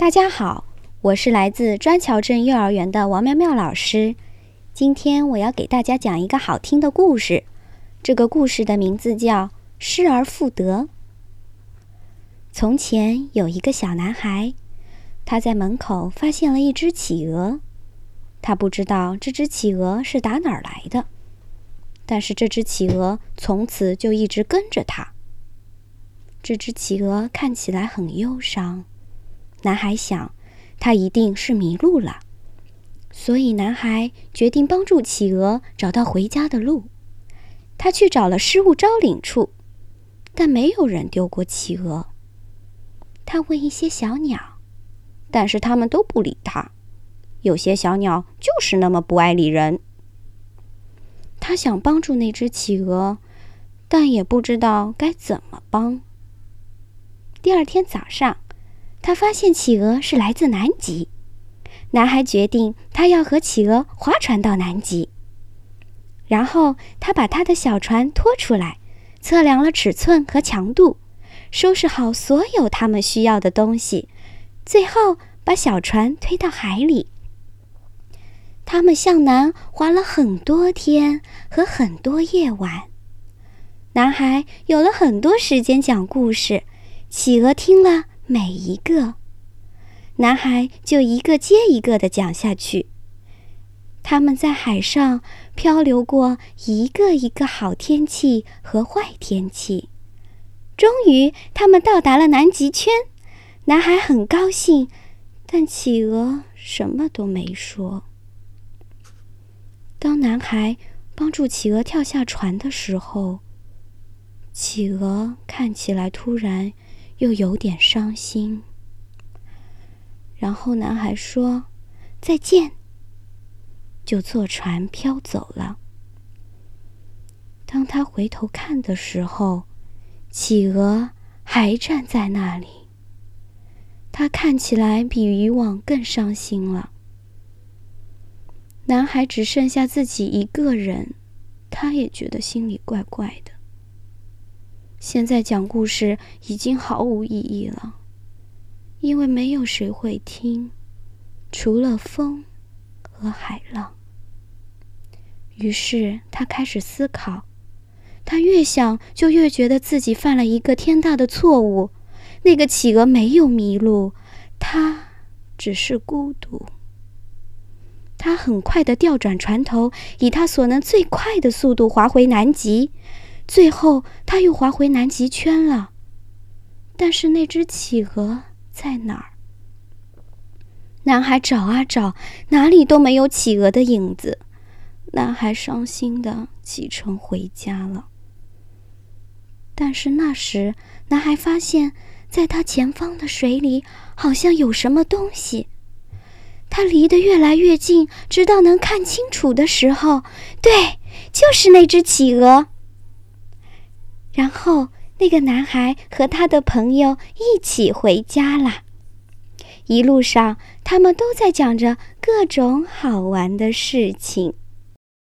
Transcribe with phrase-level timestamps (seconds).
[0.00, 0.64] 大家好，
[1.02, 4.16] 我是来自砖桥镇幼儿园的王苗苗老师。
[4.72, 7.44] 今天我要给大家讲一个好听的故事。
[8.02, 10.84] 这个故事的名字叫《失而复得》。
[12.50, 14.54] 从前有一个小男孩，
[15.26, 17.60] 他在门口发现了一只企鹅。
[18.40, 21.04] 他不知道这只企鹅是打哪儿来的，
[22.06, 25.12] 但是这只企鹅从此就一直跟着他。
[26.42, 28.86] 这只企鹅看起来很忧伤。
[29.62, 30.32] 男孩想，
[30.78, 32.20] 他一定是迷路了，
[33.10, 36.84] 所以男孩决定帮助企鹅找到回家的路。
[37.76, 39.50] 他去找了失物招领处，
[40.34, 42.06] 但没有人丢过企鹅。
[43.26, 44.58] 他问一些小鸟，
[45.30, 46.70] 但是他们都不理他。
[47.42, 49.80] 有些小鸟就是那么不爱理人。
[51.38, 53.18] 他想帮助那只企鹅，
[53.88, 56.00] 但也不知道该怎么帮。
[57.42, 58.38] 第二天早上。
[59.02, 61.08] 他发现企鹅是来自南极，
[61.92, 65.08] 男孩决定他要和企鹅划船到南极。
[66.26, 68.78] 然后他把他的小船拖出来，
[69.20, 70.98] 测量了尺寸和强度，
[71.50, 74.08] 收拾好所有他们需要的东西，
[74.64, 77.08] 最后把小船推到海里。
[78.64, 82.82] 他们向南划了很多天和很多夜晚，
[83.94, 86.62] 男孩有了很多时间讲故事，
[87.08, 88.04] 企鹅听了。
[88.32, 89.14] 每一个
[90.18, 92.86] 男孩就一个接一个的讲下去。
[94.04, 95.20] 他们在海上
[95.56, 99.88] 漂流过一个一个好天气和坏天气，
[100.76, 102.92] 终于他们到达了南极圈。
[103.64, 104.86] 男孩很高兴，
[105.44, 108.04] 但企鹅什么都没说。
[109.98, 110.76] 当男孩
[111.16, 113.40] 帮助企鹅跳下船的时候，
[114.52, 116.72] 企鹅看起来突然。
[117.20, 118.62] 又有点伤心。
[120.36, 121.64] 然后男孩说
[122.20, 122.72] ：“再见。”
[124.04, 125.78] 就坐船飘走了。
[127.66, 129.64] 当他回头看的时候，
[130.30, 131.10] 企鹅
[131.44, 132.66] 还站在那里。
[134.10, 136.90] 他看起来比以往更伤心了。
[138.86, 141.14] 男孩只剩下自己一个人，
[141.68, 143.52] 他也觉得心里怪怪的。
[145.00, 147.94] 现在讲故事已经毫无意义了，
[149.00, 150.70] 因为没有谁会听，
[151.50, 152.44] 除了风
[153.10, 153.94] 和海浪。
[155.56, 157.44] 于是他开始思考，
[158.26, 161.88] 他越想就越觉得自己犯了一个天大的错误。
[162.42, 164.12] 那个企鹅没有迷路，
[164.58, 165.08] 它
[165.56, 166.66] 只是孤独。
[168.18, 172.90] 他很快的调转船头，以他所能最快的速度划回南极。
[173.50, 175.90] 最后，他又划回南极圈了。
[176.96, 179.32] 但是那只企鹅在哪儿？
[181.02, 182.14] 男孩找啊找，
[182.50, 184.38] 哪里都没有企鹅的影子。
[185.14, 188.06] 男孩伤心的启程回家了。
[189.74, 190.76] 但是那时，
[191.08, 191.90] 男孩发现，
[192.28, 193.82] 在他前方的水里
[194.14, 195.66] 好像有什么东西。
[196.68, 200.22] 他离得越来越近，直到能看清楚的时候，
[200.62, 201.00] 对，
[201.32, 202.68] 就是那只企鹅。
[204.32, 208.82] 然后，那个男孩和他的朋友一起回家了。
[209.86, 214.54] 一路上，他们都在讲着各种好玩的事情。